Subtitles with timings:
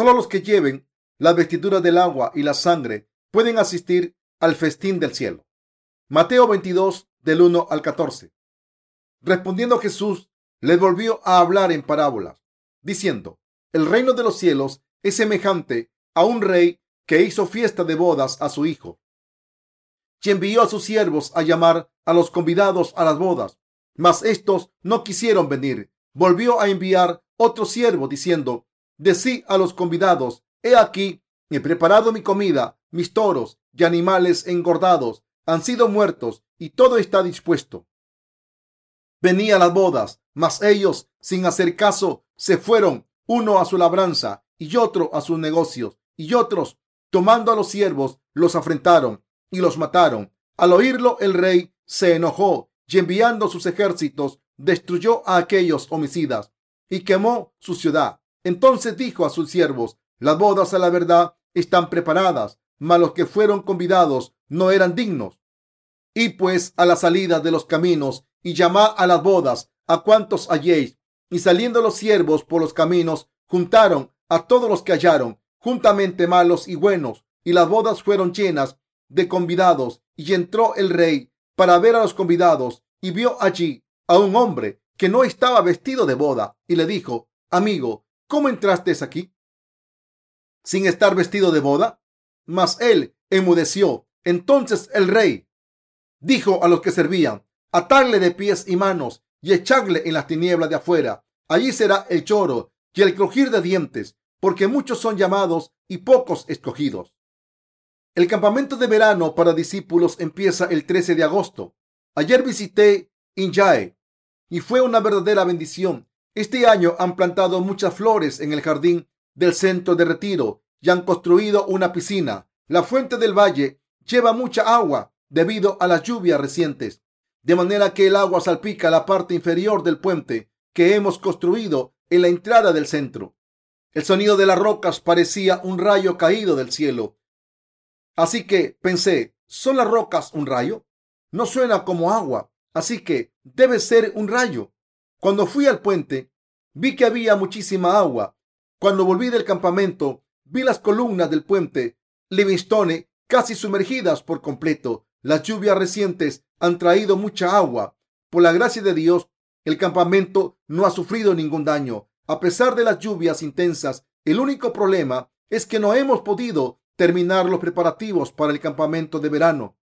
[0.00, 0.88] Solo los que lleven
[1.18, 5.44] las vestiduras del agua y la sangre pueden asistir al festín del cielo.
[6.08, 8.32] Mateo 22 del 1 al 14.
[9.20, 10.30] Respondiendo Jesús,
[10.62, 12.42] les volvió a hablar en parábolas,
[12.80, 13.40] diciendo,
[13.74, 18.40] el reino de los cielos es semejante a un rey que hizo fiesta de bodas
[18.40, 18.98] a su hijo
[20.24, 23.58] y envió a sus siervos a llamar a los convidados a las bodas.
[23.96, 25.92] Mas estos no quisieron venir.
[26.14, 28.66] Volvió a enviar otro siervo diciendo,
[29.00, 35.24] decí a los convidados, he aquí, he preparado mi comida, mis toros y animales engordados
[35.46, 37.86] han sido muertos y todo está dispuesto.
[39.22, 44.76] Venía las bodas, mas ellos, sin hacer caso, se fueron, uno a su labranza y
[44.76, 50.30] otro a sus negocios, y otros, tomando a los siervos, los afrentaron y los mataron.
[50.58, 56.52] Al oírlo, el rey se enojó y enviando sus ejércitos, destruyó a aquellos homicidas
[56.90, 58.19] y quemó su ciudad.
[58.44, 63.26] Entonces dijo a sus siervos, las bodas a la verdad están preparadas, mas los que
[63.26, 65.38] fueron convidados no eran dignos.
[66.14, 70.50] Y pues a la salida de los caminos y llamad a las bodas a cuantos
[70.50, 70.98] halléis.
[71.28, 76.66] Y saliendo los siervos por los caminos, juntaron a todos los que hallaron, juntamente malos
[76.68, 81.96] y buenos, y las bodas fueron llenas de convidados y entró el rey para ver
[81.96, 86.56] a los convidados y vio allí a un hombre que no estaba vestido de boda
[86.66, 89.34] y le dijo, amigo, ¿cómo entraste aquí?
[90.64, 92.00] Sin estar vestido de boda.
[92.46, 94.06] Mas él enmudeció.
[94.24, 95.48] Entonces el rey
[96.20, 100.70] dijo a los que servían, atarle de pies y manos y echarle en las tinieblas
[100.70, 101.24] de afuera.
[101.48, 106.44] Allí será el choro y el crujir de dientes, porque muchos son llamados y pocos
[106.48, 107.14] escogidos.
[108.14, 111.74] El campamento de verano para discípulos empieza el 13 de agosto.
[112.14, 113.96] Ayer visité Injae
[114.48, 116.09] y fue una verdadera bendición.
[116.40, 121.02] Este año han plantado muchas flores en el jardín del centro de retiro y han
[121.02, 122.48] construido una piscina.
[122.66, 127.02] La fuente del valle lleva mucha agua debido a las lluvias recientes,
[127.42, 132.22] de manera que el agua salpica la parte inferior del puente que hemos construido en
[132.22, 133.36] la entrada del centro.
[133.92, 137.18] El sonido de las rocas parecía un rayo caído del cielo
[138.16, 140.86] Así que pensé, ¿son las rocas un rayo?
[141.32, 144.72] No suena como agua, así que debe ser un rayo.
[145.20, 146.32] Cuando fui al puente,
[146.72, 148.38] vi que había muchísima agua.
[148.78, 151.98] Cuando volví del campamento, vi las columnas del puente
[152.30, 155.06] Livingstone casi sumergidas por completo.
[155.20, 157.98] Las lluvias recientes han traído mucha agua.
[158.30, 159.28] Por la gracia de Dios,
[159.66, 162.08] el campamento no ha sufrido ningún daño.
[162.26, 167.44] A pesar de las lluvias intensas, el único problema es que no hemos podido terminar
[167.46, 169.76] los preparativos para el campamento de verano.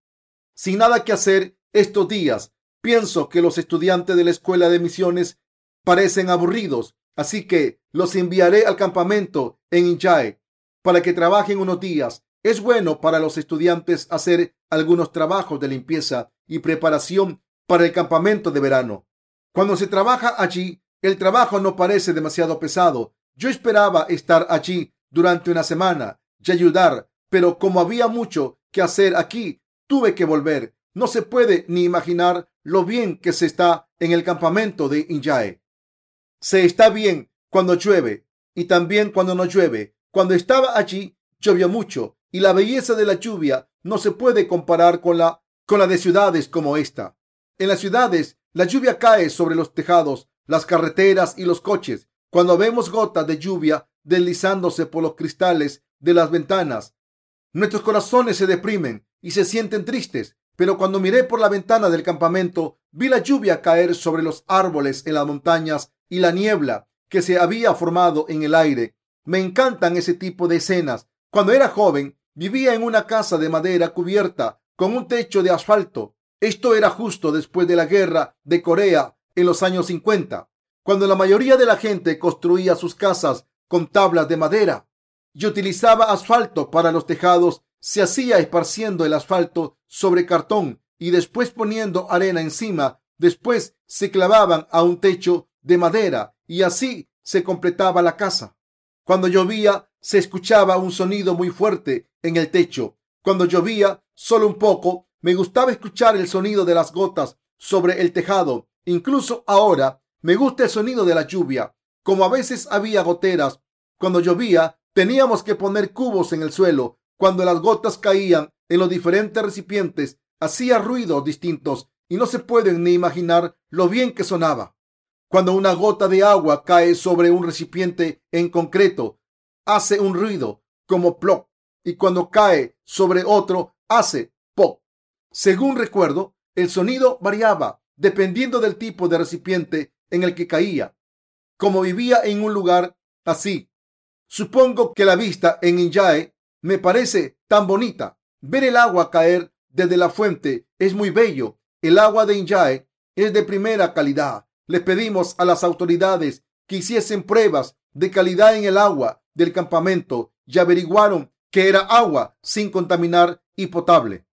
[0.55, 5.39] Sin nada que hacer estos días, pienso que los estudiantes de la escuela de misiones
[5.85, 10.41] parecen aburridos, así que los enviaré al campamento en Injae
[10.83, 12.25] para que trabajen unos días.
[12.43, 18.51] Es bueno para los estudiantes hacer algunos trabajos de limpieza y preparación para el campamento
[18.51, 19.07] de verano.
[19.53, 23.15] Cuando se trabaja allí, el trabajo no parece demasiado pesado.
[23.35, 29.17] Yo esperaba estar allí durante una semana y ayudar, pero como había mucho que hacer
[29.17, 30.75] aquí, tuve que volver.
[30.95, 35.63] No se puede ni imaginar lo bien que se está en el campamento de Injae.
[36.39, 39.97] Se está bien cuando llueve y también cuando no llueve.
[40.11, 45.01] Cuando estaba allí, llovió mucho y la belleza de la lluvia no se puede comparar
[45.01, 47.17] con la, con la de ciudades como esta.
[47.57, 52.11] En las ciudades, la lluvia cae sobre los tejados, las carreteras y los coches.
[52.29, 56.95] Cuando vemos gotas de lluvia deslizándose por los cristales de las ventanas.
[57.55, 62.03] Nuestros corazones se deprimen y se sienten tristes, pero cuando miré por la ventana del
[62.03, 67.23] campamento, vi la lluvia caer sobre los árboles en las montañas y la niebla que
[67.23, 68.97] se había formado en el aire.
[69.25, 71.07] Me encantan ese tipo de escenas.
[71.31, 76.17] Cuando era joven, vivía en una casa de madera cubierta con un techo de asfalto.
[76.41, 80.51] Esto era justo después de la guerra de Corea en los años 50,
[80.83, 84.89] cuando la mayoría de la gente construía sus casas con tablas de madera
[85.33, 91.51] y utilizaba asfalto para los tejados, se hacía esparciendo el asfalto sobre cartón y después
[91.51, 93.01] poniendo arena encima.
[93.17, 98.57] Después se clavaban a un techo de madera y así se completaba la casa.
[99.05, 102.97] Cuando llovía, se escuchaba un sonido muy fuerte en el techo.
[103.23, 108.13] Cuando llovía solo un poco, me gustaba escuchar el sonido de las gotas sobre el
[108.13, 108.69] tejado.
[108.85, 111.75] Incluso ahora me gusta el sonido de la lluvia.
[112.03, 113.61] Como a veces había goteras
[113.99, 116.98] cuando llovía, Teníamos que poner cubos en el suelo.
[117.19, 122.85] Cuando las gotas caían en los diferentes recipientes, hacía ruidos distintos y no se pueden
[122.85, 124.77] ni imaginar lo bien que sonaba.
[125.29, 129.19] Cuando una gota de agua cae sobre un recipiente en concreto,
[129.67, 131.49] hace un ruido como plop
[131.85, 134.81] y cuando cae sobre otro hace pop.
[135.33, 140.97] Según recuerdo, el sonido variaba dependiendo del tipo de recipiente en el que caía.
[141.57, 143.71] Como vivía en un lugar así,
[144.29, 148.19] supongo que la vista en Injae me parece tan bonita.
[148.41, 151.59] Ver el agua caer desde la fuente es muy bello.
[151.83, 154.47] El agua de Injae es de primera calidad.
[154.67, 160.33] Le pedimos a las autoridades que hiciesen pruebas de calidad en el agua del campamento
[160.47, 164.27] y averiguaron que era agua sin contaminar y potable.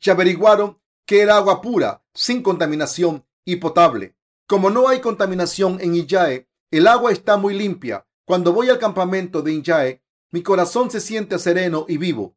[0.00, 4.14] Y averiguaron que era agua pura, sin contaminación y potable.
[4.46, 8.06] Como no hay contaminación en Injae, el agua está muy limpia.
[8.24, 12.36] Cuando voy al campamento de Injae, mi corazón se siente sereno y vivo.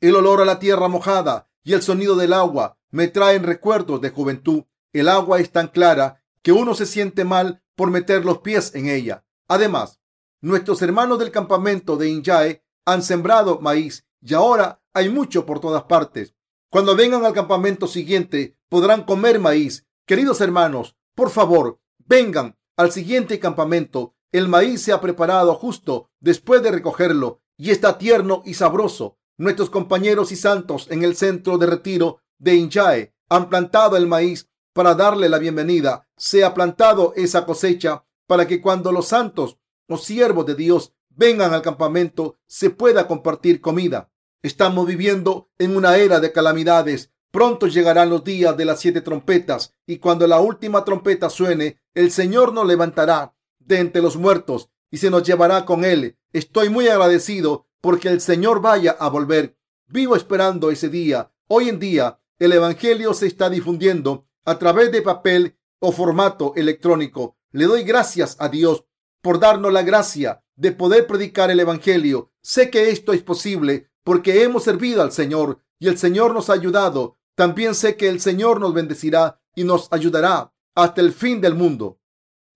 [0.00, 4.10] El olor a la tierra mojada y el sonido del agua me traen recuerdos de
[4.10, 4.64] juventud.
[4.92, 8.88] El agua es tan clara que uno se siente mal por meter los pies en
[8.88, 9.24] ella.
[9.48, 10.00] Además,
[10.40, 15.84] nuestros hermanos del campamento de Injae han sembrado maíz y ahora hay mucho por todas
[15.84, 16.34] partes.
[16.70, 19.86] Cuando vengan al campamento siguiente podrán comer maíz.
[20.06, 24.14] Queridos hermanos, por favor, vengan al siguiente campamento.
[24.30, 29.16] El maíz se ha preparado justo después de recogerlo y está tierno y sabroso.
[29.38, 34.50] Nuestros compañeros y santos en el centro de retiro de Injae han plantado el maíz
[34.74, 36.08] para darle la bienvenida.
[36.18, 39.56] Se ha plantado esa cosecha para que cuando los santos,
[39.88, 44.10] los siervos de Dios, vengan al campamento, se pueda compartir comida.
[44.42, 47.12] Estamos viviendo en una era de calamidades.
[47.30, 52.10] Pronto llegarán los días de las siete trompetas y cuando la última trompeta suene, el
[52.10, 53.34] Señor nos levantará
[53.68, 56.18] de entre los muertos y se nos llevará con él.
[56.32, 59.56] Estoy muy agradecido porque el Señor vaya a volver.
[59.86, 61.30] Vivo esperando ese día.
[61.46, 67.36] Hoy en día el Evangelio se está difundiendo a través de papel o formato electrónico.
[67.52, 68.84] Le doy gracias a Dios
[69.22, 72.32] por darnos la gracia de poder predicar el Evangelio.
[72.42, 76.54] Sé que esto es posible porque hemos servido al Señor y el Señor nos ha
[76.54, 77.16] ayudado.
[77.34, 81.98] También sé que el Señor nos bendecirá y nos ayudará hasta el fin del mundo.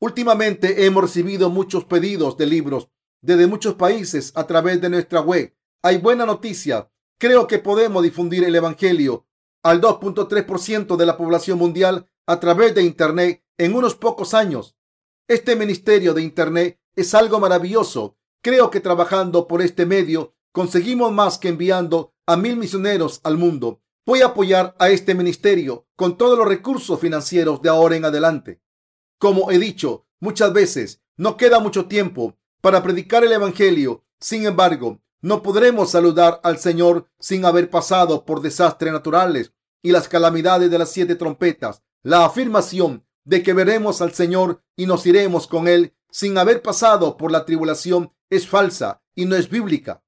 [0.02, 2.88] Últimamente hemos recibido muchos pedidos de libros
[3.20, 5.56] desde muchos países a través de nuestra web.
[5.81, 6.90] Hay buena noticia.
[7.20, 9.28] Creo que podemos difundir el Evangelio
[9.62, 14.76] al 2.3% de la población mundial a través de Internet en unos pocos años.
[15.28, 18.19] Este ministerio de Internet es algo maravilloso.
[18.43, 23.81] Creo que trabajando por este medio conseguimos más que enviando a mil misioneros al mundo.
[24.05, 28.61] Voy a apoyar a este ministerio con todos los recursos financieros de ahora en adelante.
[29.22, 34.04] Como he dicho muchas veces, no queda mucho tiempo para predicar el Evangelio.
[34.19, 40.08] Sin embargo, no podremos saludar al Señor sin haber pasado por desastres naturales y las
[40.08, 41.84] calamidades de las siete trompetas.
[42.02, 47.16] La afirmación de que veremos al Señor y nos iremos con Él sin haber pasado
[47.16, 50.02] por la tribulación es falsa y no es bíblica.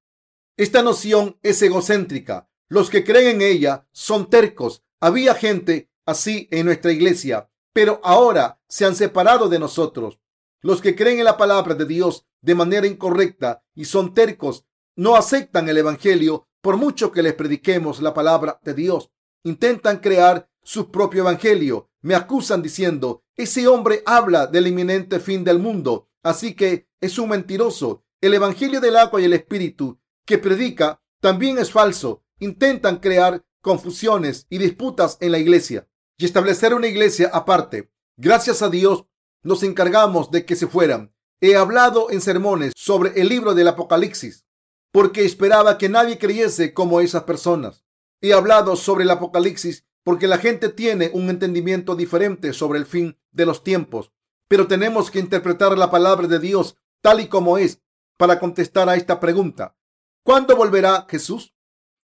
[0.57, 2.49] Esta noción es egocéntrica.
[2.67, 4.83] Los que creen en ella son tercos.
[4.99, 10.21] Había gente así en nuestra iglesia, pero ahora se han separado de nosotros.
[10.61, 14.65] Los que creen en la palabra de Dios de manera incorrecta y son tercos
[14.95, 19.11] no aceptan el Evangelio por mucho que les prediquemos la palabra de Dios.
[19.43, 21.89] Intentan crear su propio Evangelio.
[21.99, 27.27] Me acusan diciendo, ese hombre habla del inminente fin del mundo, así que es un
[27.27, 28.05] mentiroso.
[28.21, 32.23] El Evangelio del agua y el Espíritu que predica también es falso.
[32.39, 37.91] Intentan crear confusiones y disputas en la iglesia y establecer una iglesia aparte.
[38.17, 39.05] Gracias a Dios
[39.43, 41.13] nos encargamos de que se fueran.
[41.41, 44.45] He hablado en sermones sobre el libro del Apocalipsis
[44.91, 47.83] porque esperaba que nadie creyese como esas personas.
[48.21, 53.17] He hablado sobre el Apocalipsis porque la gente tiene un entendimiento diferente sobre el fin
[53.31, 54.11] de los tiempos,
[54.47, 57.81] pero tenemos que interpretar la palabra de Dios tal y como es
[58.17, 59.75] para contestar a esta pregunta.
[60.23, 61.53] ¿Cuándo volverá Jesús?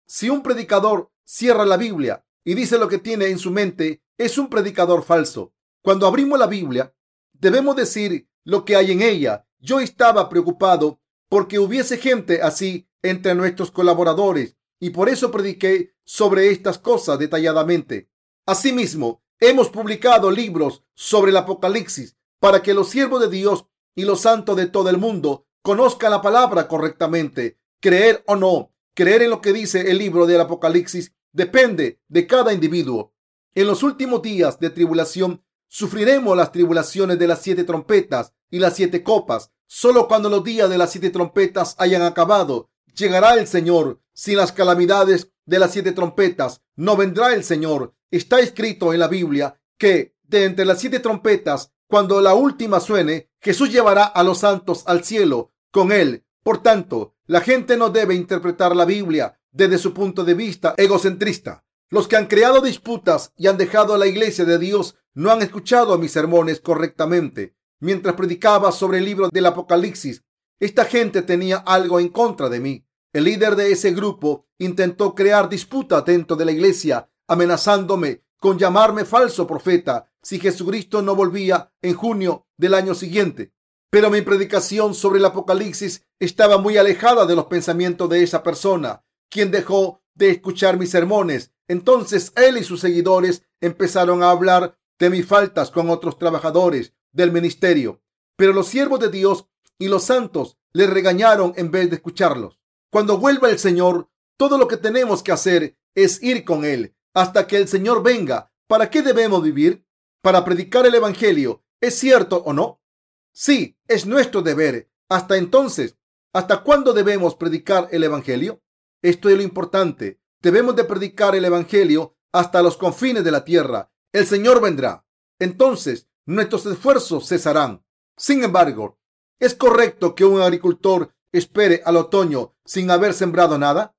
[0.07, 4.39] Si un predicador cierra la Biblia y dice lo que tiene en su mente, es
[4.39, 5.53] un predicador falso.
[5.83, 6.95] Cuando abrimos la Biblia,
[7.33, 9.47] debemos decir lo que hay en ella.
[9.59, 16.51] Yo estaba preocupado porque hubiese gente así entre nuestros colaboradores y por eso prediqué sobre
[16.51, 18.11] estas cosas detalladamente.
[18.47, 24.23] Asimismo, hemos publicado libros sobre el Apocalipsis para que los siervos de Dios y los
[24.23, 27.59] santos de todo el mundo conozcan la palabra correctamente.
[27.81, 32.53] Creer o no, creer en lo que dice el libro del Apocalipsis depende de cada
[32.53, 33.15] individuo.
[33.55, 38.75] En los últimos días de tribulación sufriremos las tribulaciones de las siete trompetas y las
[38.75, 39.53] siete copas.
[39.67, 44.01] Solo cuando los días de las siete trompetas hayan acabado, llegará el Señor.
[44.13, 47.95] Sin las calamidades de las siete trompetas, no vendrá el Señor.
[48.11, 53.31] Está escrito en la Biblia que de entre las siete trompetas, cuando la última suene,
[53.41, 56.25] Jesús llevará a los santos al cielo con él.
[56.43, 61.65] Por tanto, la gente no debe interpretar la Biblia desde su punto de vista egocentrista.
[61.89, 65.43] Los que han creado disputas y han dejado a la iglesia de Dios no han
[65.43, 67.57] escuchado mis sermones correctamente.
[67.81, 70.23] Mientras predicaba sobre el libro del Apocalipsis,
[70.61, 72.87] esta gente tenía algo en contra de mí.
[73.13, 79.05] El líder de ese grupo intentó crear disputa dentro de la iglesia, amenazándome con llamarme
[79.05, 83.53] falso profeta si Jesucristo no volvía en junio del año siguiente.
[83.91, 89.03] Pero mi predicación sobre el Apocalipsis estaba muy alejada de los pensamientos de esa persona,
[89.31, 91.53] quien dejó de escuchar mis sermones.
[91.69, 97.33] Entonces él y sus seguidores empezaron a hablar de mis faltas con otros trabajadores del
[97.33, 98.03] ministerio.
[98.37, 99.47] Pero los siervos de Dios
[99.79, 102.59] y los santos le regañaron en vez de escucharlos.
[102.91, 107.47] Cuando vuelva el Señor, todo lo que tenemos que hacer es ir con Él hasta
[107.47, 108.53] que el Señor venga.
[108.67, 109.85] ¿Para qué debemos vivir?
[110.23, 111.65] Para predicar el Evangelio.
[111.81, 112.81] ¿Es cierto o no?
[113.33, 114.91] Sí, es nuestro deber.
[115.09, 115.97] Hasta entonces,
[116.33, 118.63] ¿hasta cuándo debemos predicar el Evangelio?
[119.03, 120.21] Esto es lo importante.
[120.43, 123.91] Debemos de predicar el Evangelio hasta los confines de la tierra.
[124.13, 125.07] El Señor vendrá.
[125.39, 127.85] Entonces, nuestros esfuerzos cesarán.
[128.17, 128.99] Sin embargo,
[129.39, 133.97] ¿es correcto que un agricultor espere al otoño sin haber sembrado nada?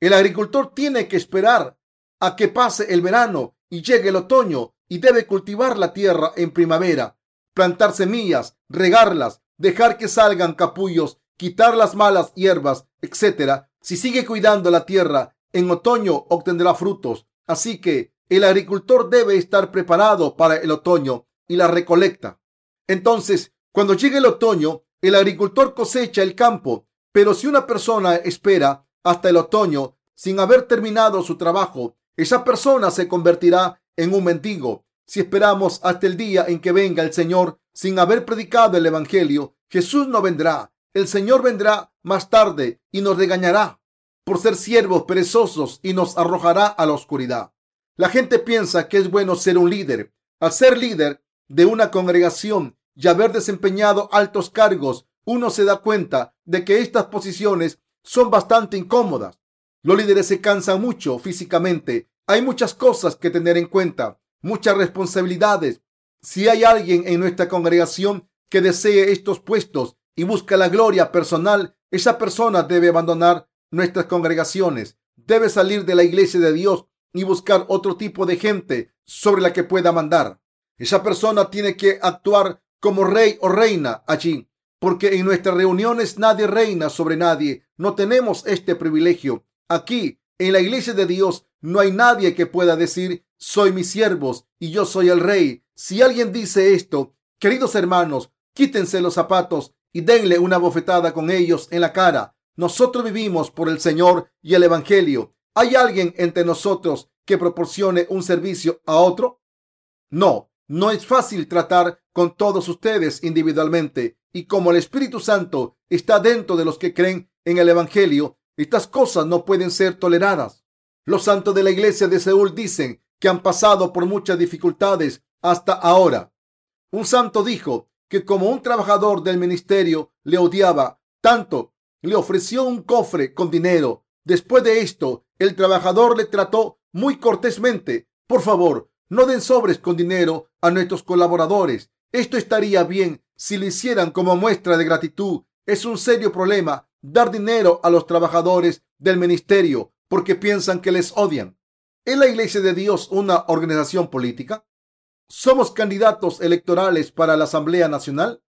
[0.00, 1.76] El agricultor tiene que esperar
[2.20, 6.52] a que pase el verano y llegue el otoño y debe cultivar la tierra en
[6.52, 7.18] primavera,
[7.54, 13.64] plantar semillas, regarlas, dejar que salgan capullos, quitar las malas hierbas, etc.
[13.88, 17.26] Si sigue cuidando la tierra, en otoño obtendrá frutos.
[17.46, 22.38] Así que el agricultor debe estar preparado para el otoño y la recolecta.
[22.86, 28.84] Entonces, cuando llegue el otoño, el agricultor cosecha el campo, pero si una persona espera
[29.04, 34.84] hasta el otoño sin haber terminado su trabajo, esa persona se convertirá en un mendigo.
[35.06, 39.56] Si esperamos hasta el día en que venga el Señor sin haber predicado el Evangelio,
[39.70, 40.74] Jesús no vendrá.
[40.92, 43.77] El Señor vendrá más tarde y nos regañará
[44.28, 47.54] por ser siervos perezosos y nos arrojará a la oscuridad.
[47.96, 50.12] La gente piensa que es bueno ser un líder.
[50.38, 56.34] Al ser líder de una congregación y haber desempeñado altos cargos, uno se da cuenta
[56.44, 59.40] de que estas posiciones son bastante incómodas.
[59.82, 62.10] Los líderes se cansan mucho físicamente.
[62.26, 65.80] Hay muchas cosas que tener en cuenta, muchas responsabilidades.
[66.20, 71.78] Si hay alguien en nuestra congregación que desee estos puestos y busca la gloria personal,
[71.90, 77.66] esa persona debe abandonar nuestras congregaciones, debe salir de la iglesia de Dios y buscar
[77.68, 80.40] otro tipo de gente sobre la que pueda mandar.
[80.76, 84.48] Esa persona tiene que actuar como rey o reina allí,
[84.78, 87.64] porque en nuestras reuniones nadie reina sobre nadie.
[87.76, 89.44] No tenemos este privilegio.
[89.68, 94.46] Aquí, en la iglesia de Dios, no hay nadie que pueda decir, soy mis siervos
[94.58, 95.64] y yo soy el rey.
[95.74, 101.68] Si alguien dice esto, queridos hermanos, quítense los zapatos y denle una bofetada con ellos
[101.70, 102.36] en la cara.
[102.58, 105.36] Nosotros vivimos por el Señor y el Evangelio.
[105.54, 109.40] ¿Hay alguien entre nosotros que proporcione un servicio a otro?
[110.10, 116.18] No, no es fácil tratar con todos ustedes individualmente y como el Espíritu Santo está
[116.18, 120.64] dentro de los que creen en el Evangelio, estas cosas no pueden ser toleradas.
[121.04, 125.74] Los santos de la iglesia de Seúl dicen que han pasado por muchas dificultades hasta
[125.74, 126.34] ahora.
[126.90, 132.82] Un santo dijo que como un trabajador del ministerio le odiaba tanto, le ofreció un
[132.82, 134.04] cofre con dinero.
[134.24, 138.08] Después de esto, el trabajador le trató muy cortésmente.
[138.26, 141.90] Por favor, no den sobres con dinero a nuestros colaboradores.
[142.12, 145.42] Esto estaría bien si lo hicieran como muestra de gratitud.
[145.66, 151.12] Es un serio problema dar dinero a los trabajadores del ministerio porque piensan que les
[151.16, 151.58] odian.
[152.04, 154.66] ¿Es la Iglesia de Dios una organización política?
[155.28, 158.42] ¿Somos candidatos electorales para la Asamblea Nacional?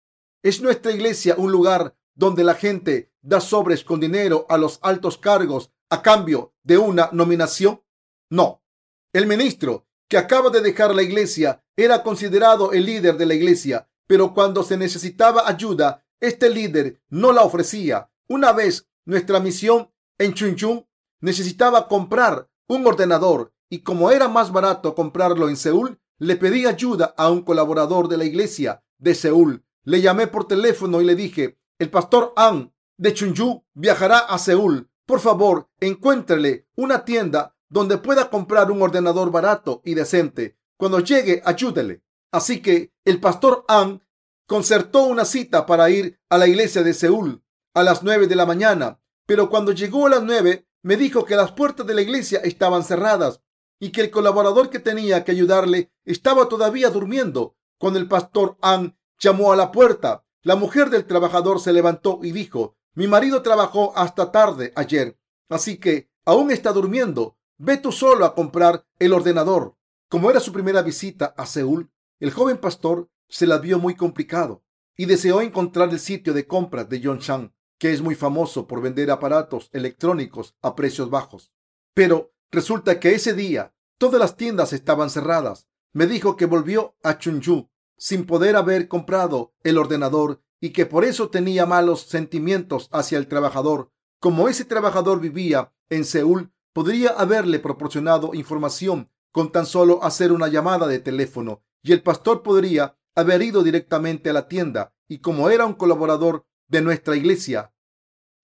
[0.45, 5.17] ¿Es nuestra iglesia un lugar donde la gente da sobres con dinero a los altos
[5.17, 7.81] cargos a cambio de una nominación?
[8.29, 8.65] No.
[9.13, 13.89] El ministro que acaba de dejar la iglesia era considerado el líder de la iglesia,
[14.09, 18.11] pero cuando se necesitaba ayuda, este líder no la ofrecía.
[18.27, 20.85] Una vez nuestra misión en Chunchun
[21.21, 27.15] necesitaba comprar un ordenador y como era más barato comprarlo en Seúl, le pedí ayuda
[27.17, 29.65] a un colaborador de la iglesia de Seúl.
[29.85, 34.91] Le llamé por teléfono y le dije, el pastor An de Chunju viajará a Seúl.
[35.07, 40.59] Por favor, encuéntrele una tienda donde pueda comprar un ordenador barato y decente.
[40.77, 42.03] Cuando llegue, ayúdele.
[42.33, 44.03] Así que el pastor An
[44.47, 47.43] concertó una cita para ir a la iglesia de Seúl
[47.75, 51.37] a las nueve de la mañana, pero cuando llegó a las nueve me dijo que
[51.37, 53.41] las puertas de la iglesia estaban cerradas
[53.79, 57.57] y que el colaborador que tenía que ayudarle estaba todavía durmiendo.
[57.79, 62.33] Cuando el pastor An llamó a la puerta, la mujer del trabajador se levantó y
[62.33, 65.19] dijo, Mi marido trabajó hasta tarde ayer,
[65.49, 67.37] así que aún está durmiendo.
[67.57, 69.77] Ve tú solo a comprar el ordenador.
[70.09, 71.91] Como era su primera visita a Seúl,
[72.21, 74.63] el joven pastor se la vio muy complicado
[74.97, 79.11] y deseó encontrar el sitio de compras de Yongshan, que es muy famoso por vender
[79.11, 81.53] aparatos electrónicos a precios bajos.
[81.95, 85.69] Pero resulta que ese día todas las tiendas estaban cerradas.
[85.93, 87.69] Me dijo que volvió a Chunju
[87.99, 93.29] sin poder haber comprado el ordenador y que por eso tenía malos sentimientos hacia el
[93.29, 93.93] trabajador.
[94.21, 100.49] Como ese trabajador vivía en Seúl, podría haberle proporcionado información con tan solo hacer una
[100.49, 105.51] llamada de teléfono y el pastor podría haber ido directamente a la tienda y como
[105.51, 107.73] era un colaborador de nuestra iglesia,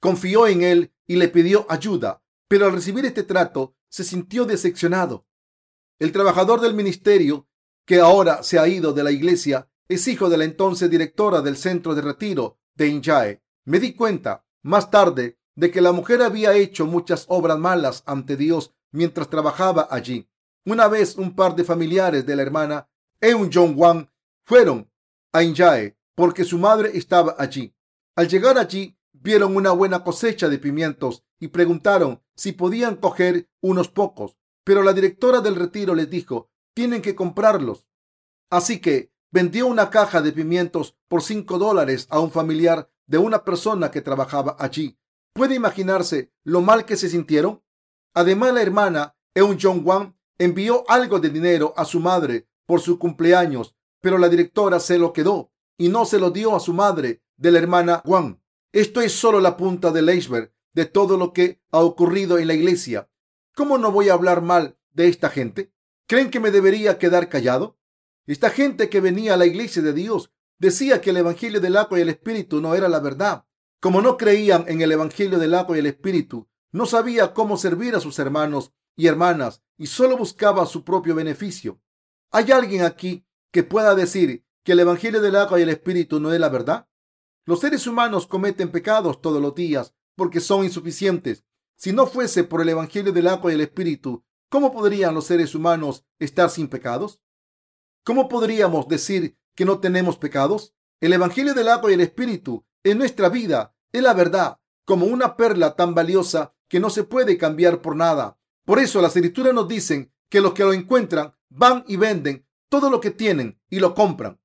[0.00, 5.26] confió en él y le pidió ayuda, pero al recibir este trato se sintió decepcionado.
[5.98, 7.46] El trabajador del ministerio,
[7.84, 11.56] que ahora se ha ido de la iglesia, es hijo de la entonces directora del
[11.56, 13.42] centro de retiro de Injae.
[13.64, 18.36] Me di cuenta más tarde de que la mujer había hecho muchas obras malas ante
[18.36, 20.28] Dios mientras trabajaba allí.
[20.64, 22.88] Una vez un par de familiares de la hermana
[23.20, 24.08] Eun Jong Wang
[24.44, 24.90] fueron
[25.32, 27.74] a Injae porque su madre estaba allí.
[28.16, 33.88] Al llegar allí, vieron una buena cosecha de pimientos y preguntaron si podían coger unos
[33.88, 37.86] pocos, pero la directora del retiro les dijo, tienen que comprarlos.
[38.50, 43.44] Así que vendió una caja de pimientos por cinco dólares a un familiar de una
[43.44, 44.98] persona que trabajaba allí.
[45.32, 47.62] ¿Puede imaginarse lo mal que se sintieron?
[48.14, 52.98] Además, la hermana Eun Jong Wang envió algo de dinero a su madre por su
[52.98, 57.22] cumpleaños, pero la directora se lo quedó y no se lo dio a su madre
[57.36, 58.38] de la hermana Wang.
[58.72, 62.54] Esto es solo la punta del iceberg de todo lo que ha ocurrido en la
[62.54, 63.10] iglesia.
[63.56, 65.73] ¿Cómo no voy a hablar mal de esta gente?
[66.14, 67.76] ¿Creen que me debería quedar callado?
[68.28, 71.98] Esta gente que venía a la iglesia de Dios decía que el Evangelio del agua
[71.98, 73.46] y el Espíritu no era la verdad.
[73.80, 77.96] Como no creían en el Evangelio del agua y el Espíritu, no sabía cómo servir
[77.96, 81.80] a sus hermanos y hermanas y solo buscaba su propio beneficio.
[82.30, 86.32] ¿Hay alguien aquí que pueda decir que el Evangelio del agua y el Espíritu no
[86.32, 86.86] es la verdad?
[87.44, 91.44] Los seres humanos cometen pecados todos los días porque son insuficientes.
[91.74, 94.24] Si no fuese por el Evangelio del agua y el Espíritu,
[94.54, 97.20] ¿cómo podrían los seres humanos estar sin pecados?
[98.04, 100.76] ¿Cómo podríamos decir que no tenemos pecados?
[101.00, 105.36] El Evangelio del agua y el Espíritu en nuestra vida es la verdad, como una
[105.36, 108.38] perla tan valiosa que no se puede cambiar por nada.
[108.64, 112.90] Por eso las escrituras nos dicen que los que lo encuentran van y venden todo
[112.90, 114.40] lo que tienen y lo compran,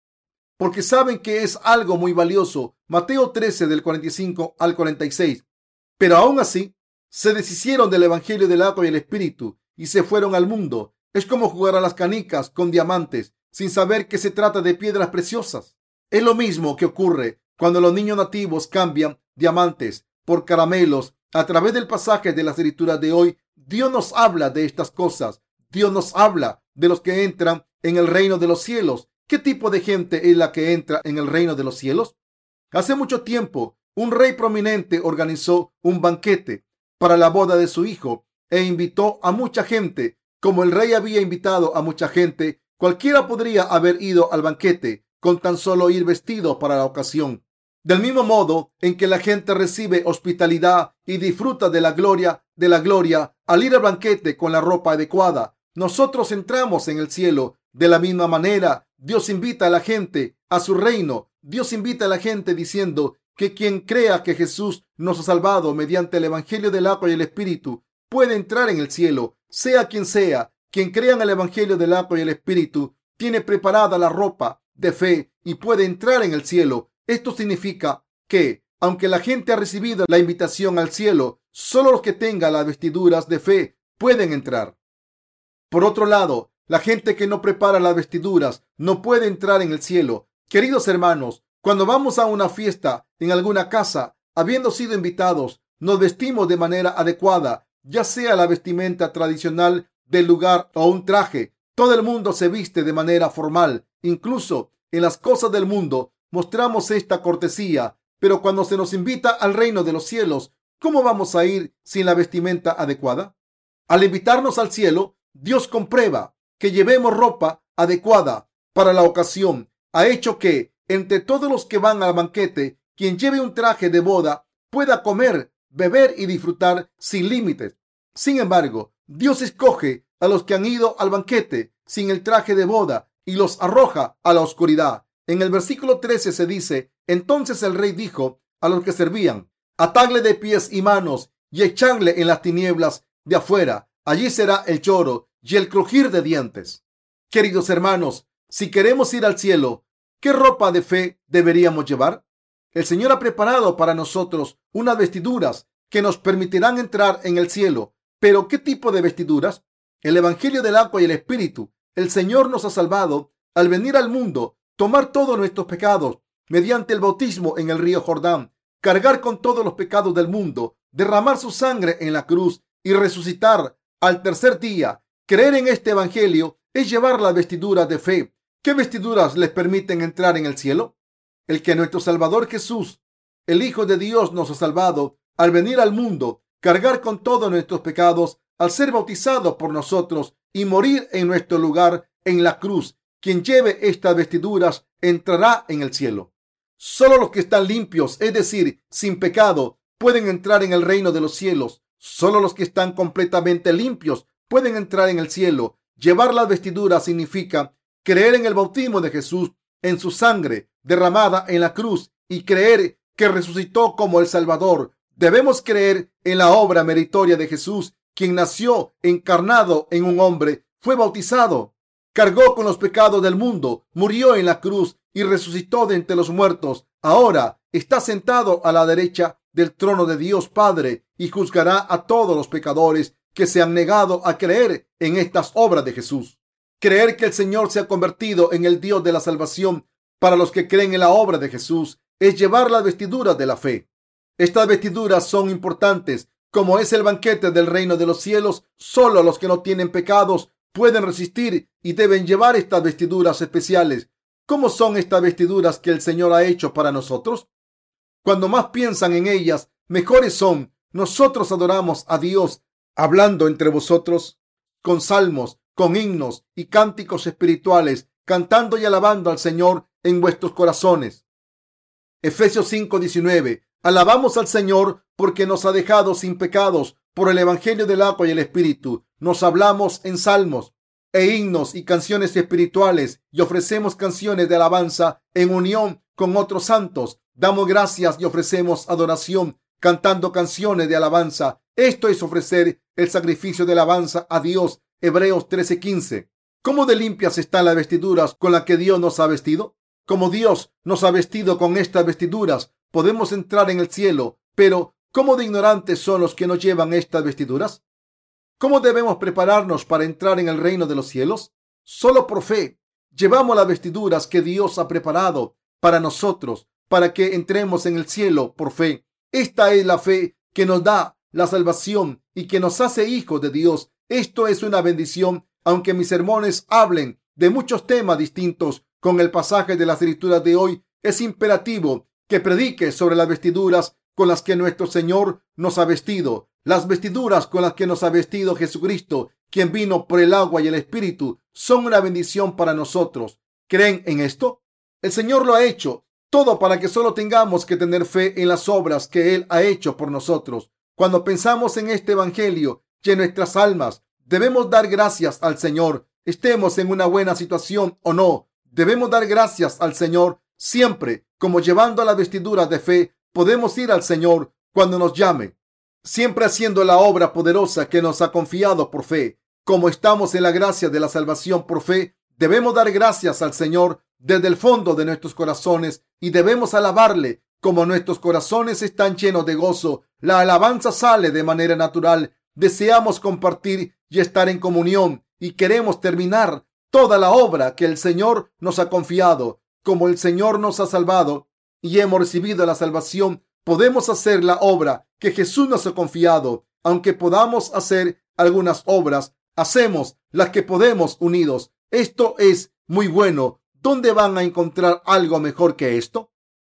[0.58, 2.76] porque saben que es algo muy valioso.
[2.88, 5.45] Mateo 13 del 45 al 46.
[6.00, 6.76] Pero aún así,
[7.10, 10.94] se deshicieron del Evangelio del agua y el Espíritu y se fueron al mundo.
[11.13, 15.08] Es como jugar a las canicas con diamantes sin saber que se trata de piedras
[15.08, 15.78] preciosas.
[16.12, 21.15] Es lo mismo que ocurre cuando los niños nativos cambian diamantes por caramelos.
[21.32, 25.42] A través del pasaje de las escrituras de hoy, Dios nos habla de estas cosas.
[25.70, 29.08] Dios nos habla de los que entran en el reino de los cielos.
[29.28, 32.18] ¿Qué tipo de gente es la que entra en el reino de los cielos?
[32.72, 36.65] Hace mucho tiempo, un rey prominente organizó un banquete
[36.98, 40.20] para la boda de su hijo e invitó a mucha gente.
[40.42, 45.40] Como el rey había invitado a mucha gente, cualquiera podría haber ido al banquete con
[45.40, 47.44] tan solo ir vestido para la ocasión.
[47.84, 52.70] Del mismo modo en que la gente recibe hospitalidad y disfruta de la gloria de
[52.70, 57.56] la gloria al ir al banquete con la ropa adecuada, nosotros entramos en el cielo
[57.72, 58.88] de la misma manera.
[58.98, 61.32] Dios invita a la gente a su reino.
[61.42, 66.18] Dios invita a la gente diciendo que quien crea que Jesús nos ha salvado mediante
[66.18, 70.52] el Evangelio del agua y el Espíritu puede entrar en el cielo, sea quien sea.
[70.72, 74.91] Quien crea en el Evangelio del agua y el Espíritu tiene preparada la ropa de
[74.91, 76.91] fe y puede entrar en el cielo.
[77.08, 82.13] Esto significa que, aunque la gente ha recibido la invitación al cielo, solo los que
[82.13, 84.78] tengan las vestiduras de fe pueden entrar.
[85.69, 89.82] Por otro lado, la gente que no prepara las vestiduras no puede entrar en el
[89.82, 90.30] cielo.
[90.48, 96.48] Queridos hermanos, cuando vamos a una fiesta en alguna casa, habiendo sido invitados, nos vestimos
[96.48, 101.54] de manera adecuada, ya sea la vestimenta tradicional del lugar o un traje.
[101.76, 103.88] Todo el mundo se viste de manera formal.
[104.02, 107.98] Incluso en las cosas del mundo mostramos esta cortesía.
[108.20, 112.06] Pero cuando se nos invita al reino de los cielos, ¿cómo vamos a ir sin
[112.06, 113.38] la vestimenta adecuada?
[113.88, 119.72] Al invitarnos al cielo, Dios comprueba que llevemos ropa adecuada para la ocasión.
[119.94, 124.02] Ha hecho que entre todos los que van al banquete, quien lleve un traje de
[124.02, 127.77] boda pueda comer, beber y disfrutar sin límites.
[128.13, 132.65] Sin embargo, Dios escoge a los que han ido al banquete sin el traje de
[132.65, 135.05] boda y los arroja a la oscuridad.
[135.27, 140.21] En el versículo 13 se dice, entonces el rey dijo a los que servían, atadle
[140.21, 143.89] de pies y manos y echadle en las tinieblas de afuera.
[144.05, 146.84] Allí será el choro y el crujir de dientes.
[147.29, 149.86] Queridos hermanos, si queremos ir al cielo,
[150.19, 152.25] ¿qué ropa de fe deberíamos llevar?
[152.71, 157.95] El Señor ha preparado para nosotros unas vestiduras que nos permitirán entrar en el cielo.
[158.19, 159.63] Pero ¿qué tipo de vestiduras?
[160.01, 161.71] El Evangelio del agua y el Espíritu.
[161.95, 166.99] El Señor nos ha salvado al venir al mundo, tomar todos nuestros pecados mediante el
[166.99, 171.97] bautismo en el río Jordán, cargar con todos los pecados del mundo, derramar su sangre
[172.01, 175.03] en la cruz y resucitar al tercer día.
[175.27, 178.34] Creer en este Evangelio es llevar las vestiduras de fe.
[178.63, 180.97] ¿Qué vestiduras les permiten entrar en el cielo?
[181.50, 183.02] El que nuestro Salvador Jesús,
[183.48, 187.82] el Hijo de Dios, nos ha salvado al venir al mundo, cargar con todos nuestros
[187.82, 193.00] pecados, al ser bautizado por nosotros y morir en nuestro lugar en la cruz.
[193.20, 196.36] Quien lleve estas vestiduras entrará en el cielo.
[196.78, 201.22] Solo los que están limpios, es decir, sin pecado, pueden entrar en el reino de
[201.22, 201.82] los cielos.
[201.98, 205.80] Solo los que están completamente limpios pueden entrar en el cielo.
[205.96, 209.50] Llevar las vestiduras significa creer en el bautismo de Jesús,
[209.82, 214.91] en su sangre derramada en la cruz y creer que resucitó como el Salvador.
[215.15, 220.95] Debemos creer en la obra meritoria de Jesús, quien nació encarnado en un hombre, fue
[220.95, 221.75] bautizado,
[222.12, 226.32] cargó con los pecados del mundo, murió en la cruz y resucitó de entre los
[226.32, 226.88] muertos.
[227.04, 232.36] Ahora está sentado a la derecha del trono de Dios Padre y juzgará a todos
[232.36, 236.39] los pecadores que se han negado a creer en estas obras de Jesús.
[236.80, 239.86] Creer que el Señor se ha convertido en el Dios de la salvación
[240.19, 243.58] para los que creen en la obra de Jesús es llevar las vestiduras de la
[243.58, 243.89] fe.
[244.38, 246.29] Estas vestiduras son importantes.
[246.51, 250.49] Como es el banquete del reino de los cielos, solo los que no tienen pecados
[250.71, 254.10] pueden resistir y deben llevar estas vestiduras especiales.
[254.45, 257.47] ¿Cómo son estas vestiduras que el Señor ha hecho para nosotros?
[258.23, 260.73] Cuando más piensan en ellas, mejores son.
[260.91, 262.63] Nosotros adoramos a Dios
[262.95, 264.39] hablando entre vosotros
[264.82, 271.26] con salmos, con himnos y cánticos espirituales, cantando y alabando al Señor en vuestros corazones.
[272.22, 278.02] Efesios 5:19 Alabamos al Señor porque nos ha dejado sin pecados por el Evangelio del
[278.02, 279.06] agua y el Espíritu.
[279.20, 280.74] Nos hablamos en salmos
[281.14, 287.22] e himnos y canciones espirituales y ofrecemos canciones de alabanza en unión con otros santos.
[287.34, 291.62] Damos gracias y ofrecemos adoración cantando canciones de alabanza.
[291.76, 294.82] Esto es ofrecer el sacrificio de alabanza a Dios.
[295.00, 296.30] Hebreos 13:15.
[296.62, 299.78] ¿Cómo de limpias están las vestiduras con las que Dios nos ha vestido?
[300.10, 305.36] Como Dios nos ha vestido con estas vestiduras, podemos entrar en el cielo, pero ¿cómo
[305.36, 307.84] de ignorantes son los que nos llevan estas vestiduras?
[308.58, 311.54] ¿Cómo debemos prepararnos para entrar en el reino de los cielos?
[311.84, 312.80] Solo por fe.
[313.15, 318.56] Llevamos las vestiduras que Dios ha preparado para nosotros, para que entremos en el cielo
[318.56, 319.06] por fe.
[319.32, 323.52] Esta es la fe que nos da la salvación y que nos hace hijos de
[323.52, 323.91] Dios.
[324.08, 329.78] Esto es una bendición, aunque mis sermones hablen de muchos temas distintos con el pasaje
[329.78, 334.56] de las escrituras de hoy, es imperativo que predique sobre las vestiduras con las que
[334.56, 339.72] nuestro Señor nos ha vestido, las vestiduras con las que nos ha vestido Jesucristo, quien
[339.72, 343.40] vino por el agua y el Espíritu, son una bendición para nosotros.
[343.68, 344.62] ¿Creen en esto?
[345.02, 348.70] El Señor lo ha hecho todo para que solo tengamos que tener fe en las
[348.70, 350.72] obras que Él ha hecho por nosotros.
[350.96, 356.78] Cuando pensamos en este Evangelio y en nuestras almas, debemos dar gracias al Señor, estemos
[356.78, 358.49] en una buena situación o no.
[358.80, 364.04] Debemos dar gracias al Señor siempre como llevando las vestiduras de fe, podemos ir al
[364.04, 365.58] Señor cuando nos llame,
[366.02, 369.38] siempre haciendo la obra poderosa que nos ha confiado por fe.
[369.65, 374.00] Como estamos en la gracia de la salvación por fe, debemos dar gracias al Señor
[374.18, 377.44] desde el fondo de nuestros corazones y debemos alabarle.
[377.60, 382.34] Como nuestros corazones están llenos de gozo, la alabanza sale de manera natural.
[382.56, 388.52] Deseamos compartir y estar en comunión y queremos terminar toda la obra que el Señor
[388.60, 391.47] nos ha confiado como el Señor nos ha salvado
[391.82, 396.65] y hemos recibido la salvación, podemos hacer la obra que Jesús nos ha confiado.
[396.84, 401.71] Aunque podamos hacer algunas obras, hacemos las que podemos unidos.
[401.91, 403.62] Esto es muy bueno.
[403.82, 406.32] ¿Dónde van a encontrar algo mejor que esto?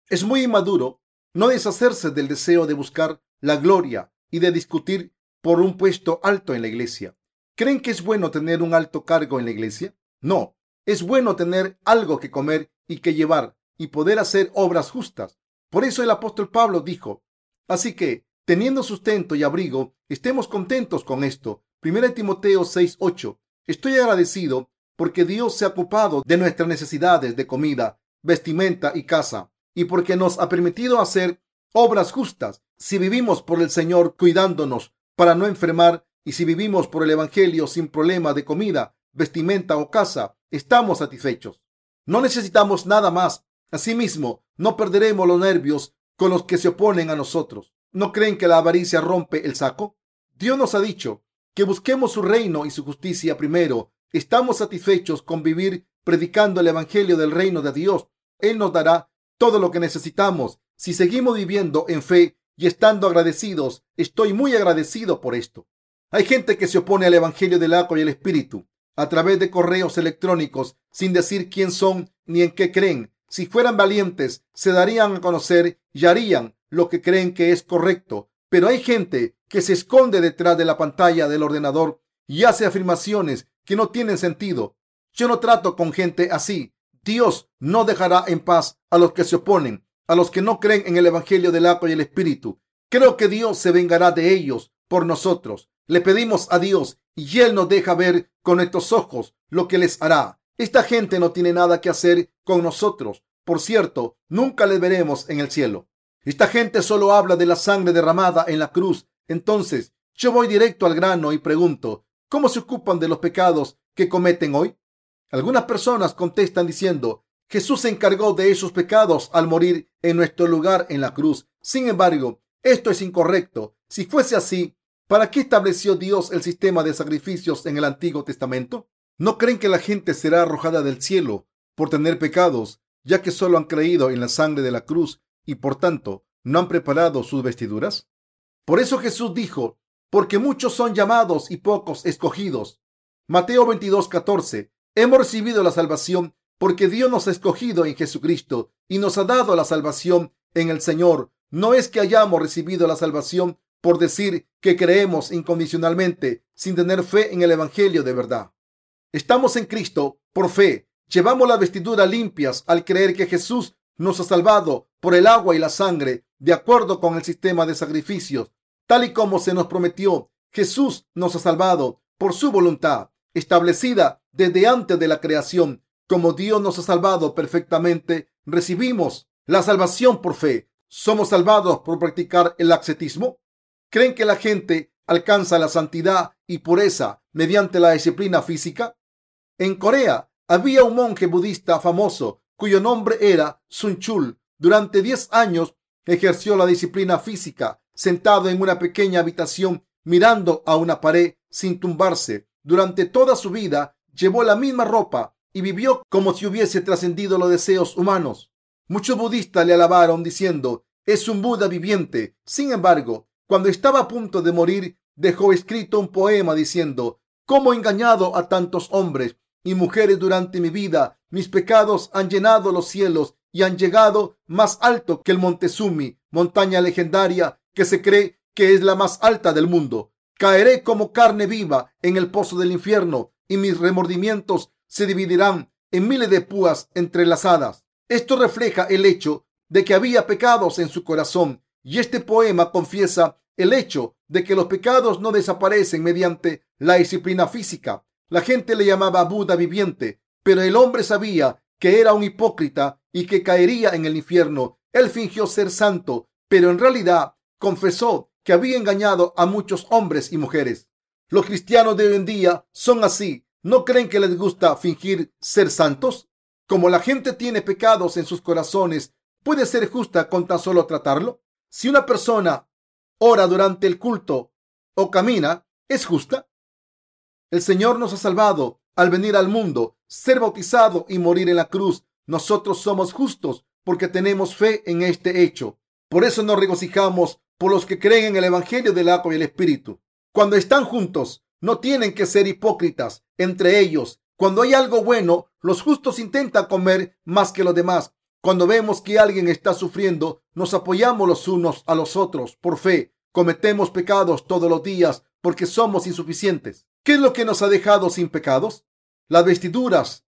[0.10, 1.02] Es muy inmaduro
[1.34, 6.54] no deshacerse del deseo de buscar la gloria y de discutir por un puesto alto
[6.54, 7.18] en la iglesia.
[7.56, 9.96] ¿Creen que es bueno tener un alto cargo en la iglesia?
[10.24, 10.56] No,
[10.86, 15.38] es bueno tener algo que comer y que llevar y poder hacer obras justas.
[15.70, 17.24] Por eso el apóstol Pablo dijo,
[17.68, 21.66] así que, teniendo sustento y abrigo, estemos contentos con esto.
[21.82, 23.38] 1 Timoteo 6:8.
[23.68, 29.52] Estoy agradecido porque Dios se ha ocupado de nuestras necesidades de comida, vestimenta y casa,
[29.76, 31.42] y porque nos ha permitido hacer
[31.74, 32.62] obras justas.
[32.78, 37.68] Si vivimos por el Señor cuidándonos para no enfermar y si vivimos por el Evangelio
[37.68, 41.62] sin problema de comida, vestimenta o casa, estamos satisfechos.
[42.06, 43.46] No necesitamos nada más.
[43.72, 47.74] Asimismo, no perderemos los nervios con los que se oponen a nosotros.
[47.92, 49.98] ¿No creen que la avaricia rompe el saco?
[50.34, 51.24] Dios nos ha dicho
[51.54, 53.94] que busquemos su reino y su justicia primero.
[54.12, 58.08] Estamos satisfechos con vivir predicando el Evangelio del reino de Dios.
[58.40, 60.60] Él nos dará todo lo que necesitamos.
[60.76, 65.68] Si seguimos viviendo en fe y estando agradecidos, estoy muy agradecido por esto.
[66.12, 69.50] Hay gente que se opone al Evangelio del agua y el Espíritu a través de
[69.50, 73.12] correos electrónicos sin decir quién son ni en qué creen.
[73.28, 78.30] Si fueran valientes, se darían a conocer y harían lo que creen que es correcto.
[78.50, 83.48] Pero hay gente que se esconde detrás de la pantalla del ordenador y hace afirmaciones
[83.66, 84.78] que no tienen sentido.
[85.14, 86.74] Yo no trato con gente así.
[87.04, 90.84] Dios no dejará en paz a los que se oponen, a los que no creen
[90.86, 92.62] en el Evangelio del agua y el Espíritu.
[92.90, 95.70] Creo que Dios se vengará de ellos por nosotros.
[95.88, 100.02] Le pedimos a Dios y Él nos deja ver con nuestros ojos lo que les
[100.02, 100.40] hará.
[100.58, 103.24] Esta gente no tiene nada que hacer con nosotros.
[103.44, 105.90] Por cierto, nunca les veremos en el cielo.
[106.24, 109.08] Esta gente solo habla de la sangre derramada en la cruz.
[109.28, 114.08] Entonces, yo voy directo al grano y pregunto, ¿cómo se ocupan de los pecados que
[114.08, 114.78] cometen hoy?
[115.32, 120.86] Algunas personas contestan diciendo, Jesús se encargó de esos pecados al morir en nuestro lugar
[120.90, 121.48] en la cruz.
[121.62, 123.76] Sin embargo, esto es incorrecto.
[123.90, 128.90] Si fuese así, ¿para qué estableció Dios el sistema de sacrificios en el Antiguo Testamento?
[129.18, 133.58] ¿No creen que la gente será arrojada del cielo por tener pecados, ya que solo
[133.58, 137.44] han creído en la sangre de la cruz y por tanto no han preparado sus
[137.44, 138.10] vestiduras?
[138.66, 139.78] Por eso Jesús dijo,
[140.10, 142.80] porque muchos son llamados y pocos escogidos.
[143.28, 144.72] Mateo 22, 14.
[144.96, 149.56] Hemos recibido la salvación porque Dios nos ha escogido en Jesucristo y nos ha dado
[149.56, 151.32] la salvación en el Señor.
[151.50, 157.34] No es que hayamos recibido la salvación por decir que creemos incondicionalmente sin tener fe
[157.34, 158.54] en el Evangelio de verdad.
[159.12, 160.88] Estamos en Cristo por fe.
[161.10, 165.60] Llevamos las vestiduras limpias al creer que Jesús nos ha salvado por el agua y
[165.60, 168.54] la sangre, de acuerdo con el sistema de sacrificios,
[168.88, 170.32] tal y como se nos prometió.
[170.54, 175.84] Jesús nos ha salvado por su voluntad, establecida desde antes de la creación.
[176.08, 180.70] Como Dios nos ha salvado perfectamente, recibimos la salvación por fe.
[180.88, 183.43] ¿Somos salvados por practicar el ascetismo?
[183.94, 188.98] ¿Creen que la gente alcanza la santidad y pureza mediante la disciplina física?
[189.60, 194.40] En Corea había un monje budista famoso cuyo nombre era Sun Chul.
[194.58, 195.76] Durante 10 años
[196.08, 202.48] ejerció la disciplina física sentado en una pequeña habitación mirando a una pared sin tumbarse.
[202.64, 207.52] Durante toda su vida llevó la misma ropa y vivió como si hubiese trascendido los
[207.52, 208.52] deseos humanos.
[208.88, 212.36] Muchos budistas le alabaron diciendo, es un Buda viviente.
[212.44, 218.36] Sin embargo, cuando estaba a punto de morir, dejó escrito un poema diciendo, ¿Cómo engañado
[218.36, 221.20] a tantos hombres y mujeres durante mi vida?
[221.30, 226.82] Mis pecados han llenado los cielos y han llegado más alto que el Montezumi, montaña
[226.82, 230.14] legendaria que se cree que es la más alta del mundo.
[230.34, 236.08] Caeré como carne viva en el pozo del infierno y mis remordimientos se dividirán en
[236.08, 237.86] miles de púas entrelazadas.
[238.10, 243.38] Esto refleja el hecho de que había pecados en su corazón y este poema confiesa
[243.58, 248.06] el hecho de que los pecados no desaparecen mediante la disciplina física.
[248.30, 253.26] La gente le llamaba Buda viviente, pero el hombre sabía que era un hipócrita y
[253.26, 254.80] que caería en el infierno.
[254.92, 260.38] Él fingió ser santo, pero en realidad confesó que había engañado a muchos hombres y
[260.38, 260.90] mujeres.
[261.30, 263.46] Los cristianos de hoy en día son así.
[263.62, 266.30] ¿No creen que les gusta fingir ser santos?
[266.68, 269.14] Como la gente tiene pecados en sus corazones,
[269.44, 271.42] ¿puede ser justa con tan solo tratarlo?
[271.70, 272.68] Si una persona
[273.18, 274.54] ora durante el culto
[274.96, 276.48] o camina, ¿es justa?
[277.52, 281.70] El Señor nos ha salvado al venir al mundo, ser bautizado y morir en la
[281.70, 282.04] cruz.
[282.26, 285.80] Nosotros somos justos porque tenemos fe en este hecho.
[286.10, 289.44] Por eso nos regocijamos por los que creen en el Evangelio del agua y el
[289.44, 290.02] Espíritu.
[290.32, 294.20] Cuando están juntos, no tienen que ser hipócritas entre ellos.
[294.36, 298.14] Cuando hay algo bueno, los justos intentan comer más que los demás.
[298.44, 303.16] Cuando vemos que alguien está sufriendo, nos apoyamos los unos a los otros por fe.
[303.32, 306.86] Cometemos pecados todos los días porque somos insuficientes.
[307.04, 308.86] ¿Qué es lo que nos ha dejado sin pecados?
[309.30, 310.26] Las vestiduras,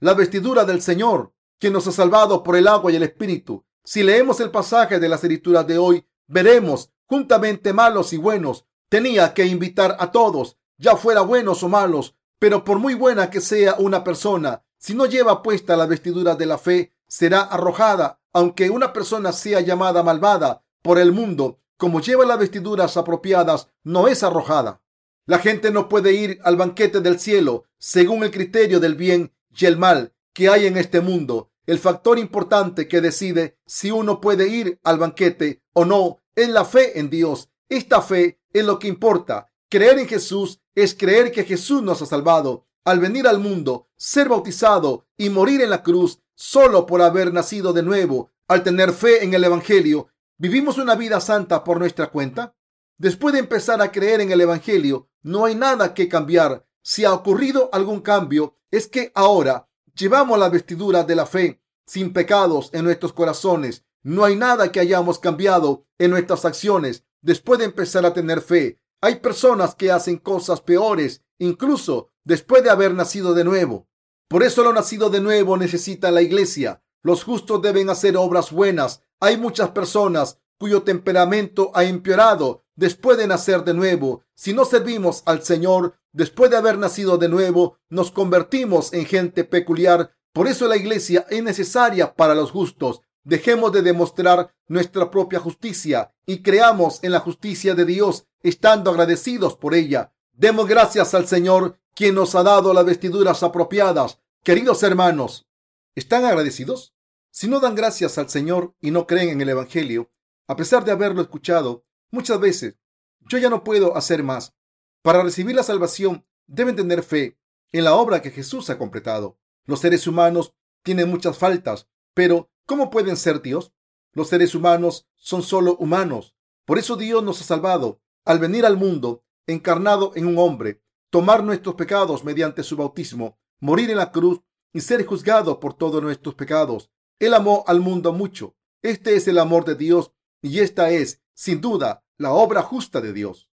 [0.00, 3.64] la vestidura del Señor, quien nos ha salvado por el agua y el Espíritu.
[3.82, 8.66] Si leemos el pasaje de las escrituras de hoy, veremos juntamente malos y buenos.
[8.90, 13.40] Tenía que invitar a todos, ya fuera buenos o malos, pero por muy buena que
[13.40, 18.70] sea una persona, si no lleva puesta la vestidura de la fe, será arrojada, aunque
[18.70, 24.22] una persona sea llamada malvada por el mundo, como lleva las vestiduras apropiadas, no es
[24.22, 24.82] arrojada.
[25.26, 29.66] La gente no puede ir al banquete del cielo según el criterio del bien y
[29.66, 31.50] el mal que hay en este mundo.
[31.66, 36.64] El factor importante que decide si uno puede ir al banquete o no es la
[36.64, 37.48] fe en Dios.
[37.68, 39.48] Esta fe es lo que importa.
[39.68, 44.28] Creer en Jesús es creer que Jesús nos ha salvado al venir al mundo, ser
[44.28, 48.30] bautizado y morir en la cruz solo por haber nacido de nuevo.
[48.46, 52.54] Al tener fe en el Evangelio, ¿vivimos una vida santa por nuestra cuenta?
[52.98, 56.64] Después de empezar a creer en el Evangelio, no hay nada que cambiar.
[56.82, 62.12] Si ha ocurrido algún cambio, es que ahora llevamos la vestidura de la fe sin
[62.12, 63.84] pecados en nuestros corazones.
[64.02, 68.80] No hay nada que hayamos cambiado en nuestras acciones después de empezar a tener fe.
[69.00, 73.88] Hay personas que hacen cosas peores, incluso después de haber nacido de nuevo.
[74.28, 76.82] Por eso lo nacido de nuevo necesita la iglesia.
[77.02, 79.02] Los justos deben hacer obras buenas.
[79.20, 84.24] Hay muchas personas cuyo temperamento ha empeorado después de nacer de nuevo.
[84.34, 89.44] Si no servimos al Señor después de haber nacido de nuevo, nos convertimos en gente
[89.44, 90.10] peculiar.
[90.32, 93.02] Por eso la iglesia es necesaria para los justos.
[93.22, 99.56] Dejemos de demostrar nuestra propia justicia y creamos en la justicia de Dios, estando agradecidos
[99.56, 100.12] por ella.
[100.32, 104.20] Demos gracias al Señor, quien nos ha dado las vestiduras apropiadas.
[104.44, 105.48] Queridos hermanos,
[105.94, 106.94] ¿están agradecidos?
[107.30, 110.10] Si no dan gracias al Señor y no creen en el Evangelio,
[110.46, 112.76] a pesar de haberlo escuchado muchas veces,
[113.20, 114.54] yo ya no puedo hacer más.
[115.00, 117.38] Para recibir la salvación deben tener fe
[117.72, 119.38] en la obra que Jesús ha completado.
[119.64, 123.72] Los seres humanos tienen muchas faltas, pero ¿cómo pueden ser Dios?
[124.12, 126.34] Los seres humanos son solo humanos.
[126.66, 131.44] Por eso Dios nos ha salvado al venir al mundo encarnado en un hombre, tomar
[131.44, 134.40] nuestros pecados mediante su bautismo, morir en la cruz
[134.72, 136.90] y ser juzgado por todos nuestros pecados.
[137.18, 138.56] Él amó al mundo mucho.
[138.82, 143.12] Este es el amor de Dios y esta es, sin duda, la obra justa de
[143.12, 143.50] Dios.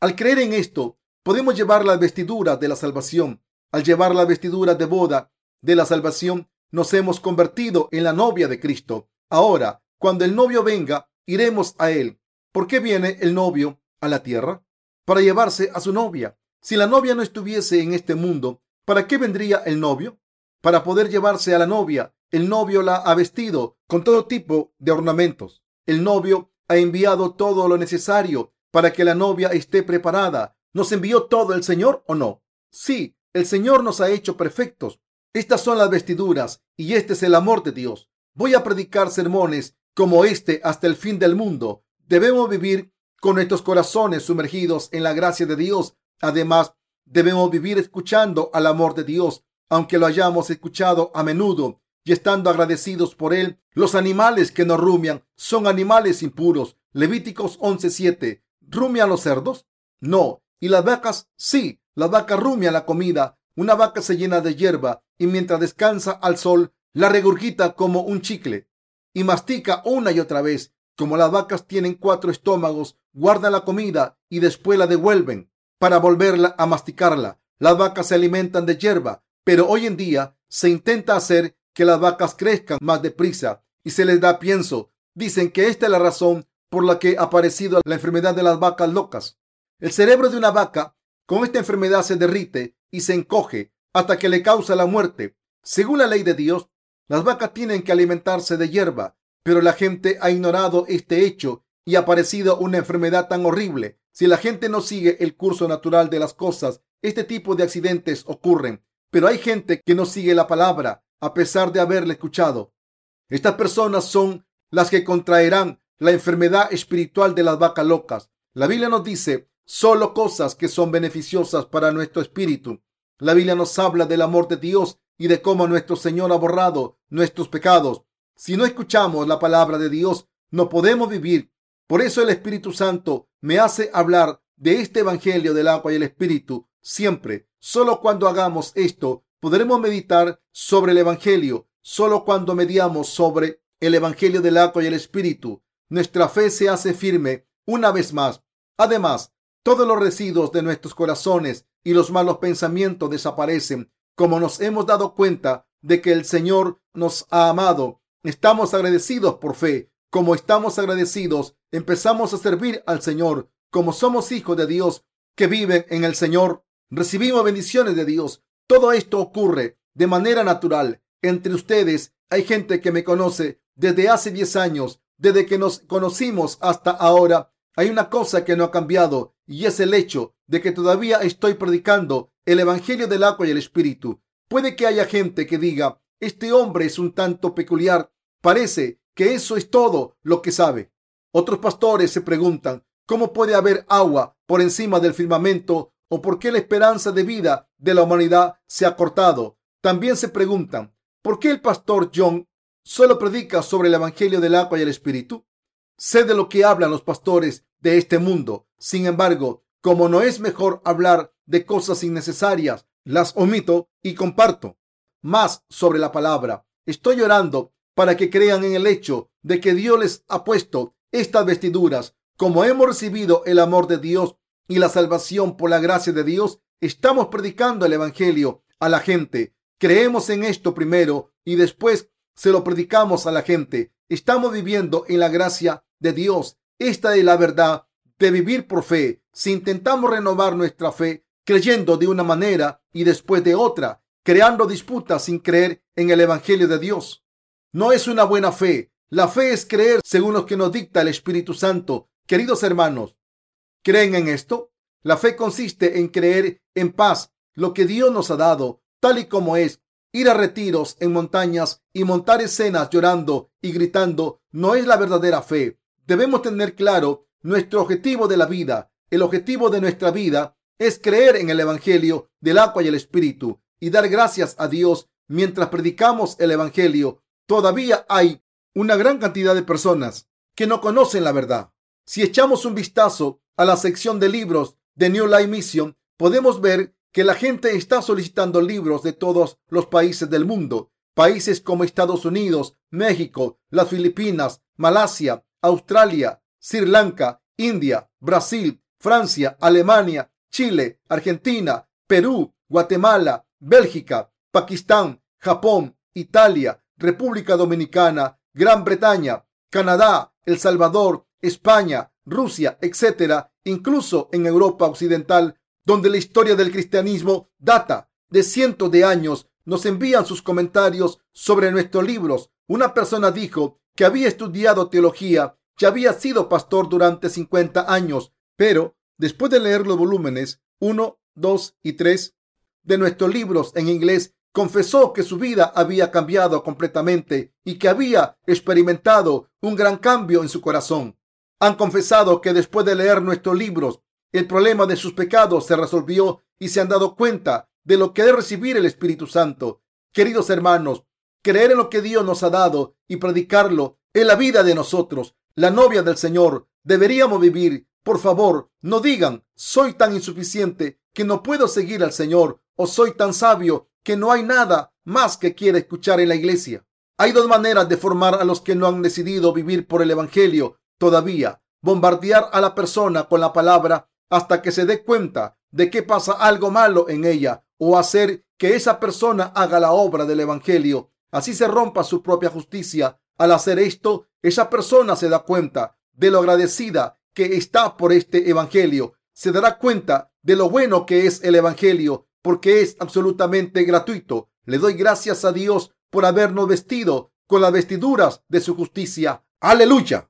[0.00, 3.42] Al creer en esto, podemos llevar la vestidura de la salvación.
[3.72, 8.48] Al llevar la vestidura de boda de la salvación, nos hemos convertido en la novia
[8.48, 9.08] de Cristo.
[9.30, 12.20] Ahora, cuando el novio venga, iremos a él.
[12.52, 14.64] ¿Por qué viene el novio a la tierra?
[15.04, 16.38] Para llevarse a su novia.
[16.64, 20.18] Si la novia no estuviese en este mundo, ¿para qué vendría el novio?
[20.62, 22.14] Para poder llevarse a la novia.
[22.30, 25.62] El novio la ha vestido con todo tipo de ornamentos.
[25.84, 30.56] El novio ha enviado todo lo necesario para que la novia esté preparada.
[30.72, 32.42] ¿Nos envió todo el Señor o no?
[32.70, 35.02] Sí, el Señor nos ha hecho perfectos.
[35.34, 38.08] Estas son las vestiduras y este es el amor de Dios.
[38.32, 41.84] Voy a predicar sermones como este hasta el fin del mundo.
[41.98, 45.98] Debemos vivir con nuestros corazones sumergidos en la gracia de Dios.
[46.20, 46.74] Además,
[47.04, 52.50] debemos vivir escuchando al amor de Dios, aunque lo hayamos escuchado a menudo y estando
[52.50, 53.60] agradecidos por él.
[53.72, 56.76] Los animales que no rumian son animales impuros.
[56.92, 58.42] Levíticos 11:7.
[58.60, 59.66] ¿Rumian los cerdos?
[60.00, 60.42] No.
[60.60, 61.28] ¿Y las vacas?
[61.36, 61.80] Sí.
[61.94, 63.38] La vaca rumia la comida.
[63.56, 68.20] Una vaca se llena de hierba y mientras descansa al sol, la regurgita como un
[68.20, 68.68] chicle
[69.12, 70.72] y mastica una y otra vez.
[70.96, 76.54] Como las vacas tienen cuatro estómagos, guardan la comida y después la devuelven para volverla
[76.58, 77.40] a masticarla.
[77.58, 82.00] Las vacas se alimentan de hierba, pero hoy en día se intenta hacer que las
[82.00, 84.92] vacas crezcan más deprisa y se les da pienso.
[85.14, 88.58] Dicen que esta es la razón por la que ha aparecido la enfermedad de las
[88.58, 89.38] vacas locas.
[89.80, 94.28] El cerebro de una vaca con esta enfermedad se derrite y se encoge hasta que
[94.28, 95.36] le causa la muerte.
[95.62, 96.68] Según la ley de Dios,
[97.08, 101.96] las vacas tienen que alimentarse de hierba, pero la gente ha ignorado este hecho y
[101.96, 103.98] ha aparecido una enfermedad tan horrible.
[104.14, 108.22] Si la gente no sigue el curso natural de las cosas, este tipo de accidentes
[108.28, 108.84] ocurren.
[109.10, 112.72] Pero hay gente que no sigue la palabra a pesar de haberle escuchado.
[113.28, 118.30] Estas personas son las que contraerán la enfermedad espiritual de las vacas locas.
[118.52, 122.80] La Biblia nos dice solo cosas que son beneficiosas para nuestro espíritu.
[123.18, 126.98] La Biblia nos habla del amor de Dios y de cómo nuestro Señor ha borrado
[127.08, 128.02] nuestros pecados.
[128.36, 131.50] Si no escuchamos la palabra de Dios, no podemos vivir.
[131.88, 136.02] Por eso el Espíritu Santo me hace hablar de este Evangelio del agua y el
[136.02, 137.46] Espíritu siempre.
[137.58, 141.68] Solo cuando hagamos esto, podremos meditar sobre el Evangelio.
[141.82, 146.94] Solo cuando mediamos sobre el Evangelio del agua y el Espíritu, nuestra fe se hace
[146.94, 148.42] firme una vez más.
[148.78, 153.92] Además, todos los residuos de nuestros corazones y los malos pensamientos desaparecen.
[154.14, 159.54] Como nos hemos dado cuenta de que el Señor nos ha amado, estamos agradecidos por
[159.54, 159.92] fe.
[160.14, 163.50] Como estamos agradecidos, empezamos a servir al Señor.
[163.72, 165.04] Como somos hijos de Dios
[165.34, 168.44] que viven en el Señor, recibimos bendiciones de Dios.
[168.68, 171.02] Todo esto ocurre de manera natural.
[171.20, 176.58] Entre ustedes hay gente que me conoce desde hace 10 años, desde que nos conocimos
[176.60, 177.52] hasta ahora.
[177.74, 181.54] hay una cosa que no ha cambiado y es el hecho de que todavía estoy
[181.54, 184.22] predicando el Evangelio del agua y el Espíritu.
[184.48, 189.56] Puede que haya gente que diga, este hombre es un tanto peculiar, parece que eso
[189.56, 190.92] es todo lo que sabe.
[191.32, 196.52] Otros pastores se preguntan, ¿cómo puede haber agua por encima del firmamento o por qué
[196.52, 199.58] la esperanza de vida de la humanidad se ha cortado?
[199.80, 202.48] También se preguntan, ¿por qué el pastor John
[202.84, 205.46] solo predica sobre el Evangelio del agua y el Espíritu?
[205.96, 208.68] Sé de lo que hablan los pastores de este mundo.
[208.78, 214.78] Sin embargo, como no es mejor hablar de cosas innecesarias, las omito y comparto
[215.20, 216.66] más sobre la palabra.
[216.86, 221.46] Estoy llorando para que crean en el hecho de que Dios les ha puesto estas
[221.46, 222.16] vestiduras.
[222.36, 224.36] Como hemos recibido el amor de Dios
[224.66, 229.54] y la salvación por la gracia de Dios, estamos predicando el Evangelio a la gente.
[229.78, 233.92] Creemos en esto primero y después se lo predicamos a la gente.
[234.08, 236.58] Estamos viviendo en la gracia de Dios.
[236.78, 237.86] Esta es la verdad
[238.18, 239.22] de vivir por fe.
[239.32, 245.24] Si intentamos renovar nuestra fe creyendo de una manera y después de otra, creando disputas
[245.24, 247.23] sin creer en el Evangelio de Dios,
[247.74, 248.92] no es una buena fe.
[249.10, 252.08] La fe es creer según lo que nos dicta el Espíritu Santo.
[252.24, 253.16] Queridos hermanos,
[253.82, 254.72] ¿creen en esto?
[255.02, 259.26] La fe consiste en creer en paz lo que Dios nos ha dado, tal y
[259.26, 259.80] como es,
[260.12, 265.42] Ir a retiros en montañas y montar escenas llorando y gritando no es la verdadera
[265.42, 265.80] fe.
[266.06, 268.92] Debemos tener claro nuestro objetivo de la vida.
[269.10, 273.60] El objetivo de nuestra vida es creer en el Evangelio del agua y el Espíritu
[273.80, 277.23] y dar gracias a Dios mientras predicamos el Evangelio.
[277.46, 278.42] Todavía hay
[278.74, 281.72] una gran cantidad de personas que no conocen la verdad.
[282.06, 286.94] Si echamos un vistazo a la sección de libros de New Life Mission, podemos ver
[287.12, 290.90] que la gente está solicitando libros de todos los países del mundo.
[291.14, 300.32] Países como Estados Unidos, México, las Filipinas, Malasia, Australia, Sri Lanka, India, Brasil, Francia, Alemania,
[300.50, 311.26] Chile, Argentina, Perú, Guatemala, Bélgica, Pakistán, Japón, Italia, República Dominicana, Gran Bretaña, Canadá, El Salvador,
[311.40, 318.90] España, Rusia, etc., incluso en Europa Occidental, donde la historia del cristianismo data de cientos
[318.90, 322.50] de años, nos envían sus comentarios sobre nuestros libros.
[322.66, 328.96] Una persona dijo que había estudiado teología y había sido pastor durante 50 años, pero
[329.16, 332.34] después de leer los volúmenes 1, 2 y 3
[332.82, 338.38] de nuestros libros en inglés, confesó que su vida había cambiado completamente y que había
[338.46, 341.18] experimentado un gran cambio en su corazón.
[341.58, 344.00] Han confesado que después de leer nuestros libros
[344.30, 348.22] el problema de sus pecados se resolvió y se han dado cuenta de lo que
[348.22, 349.82] es recibir el Espíritu Santo.
[350.12, 351.02] Queridos hermanos,
[351.42, 355.34] creer en lo que Dios nos ha dado y predicarlo en la vida de nosotros,
[355.56, 357.88] la novia del Señor, deberíamos vivir.
[358.04, 363.16] Por favor, no digan, soy tan insuficiente que no puedo seguir al Señor o soy
[363.16, 366.86] tan sabio que no hay nada más que quiera escuchar en la iglesia.
[367.16, 370.78] Hay dos maneras de formar a los que no han decidido vivir por el Evangelio
[370.98, 371.62] todavía.
[371.80, 376.32] Bombardear a la persona con la palabra hasta que se dé cuenta de que pasa
[376.32, 381.10] algo malo en ella o hacer que esa persona haga la obra del Evangelio.
[381.30, 383.18] Así se rompa su propia justicia.
[383.38, 388.48] Al hacer esto, esa persona se da cuenta de lo agradecida que está por este
[388.48, 389.14] Evangelio.
[389.32, 394.50] Se dará cuenta de lo bueno que es el Evangelio porque es absolutamente gratuito.
[394.66, 399.42] Le doy gracias a Dios por habernos vestido con las vestiduras de su justicia.
[399.60, 400.28] Aleluya.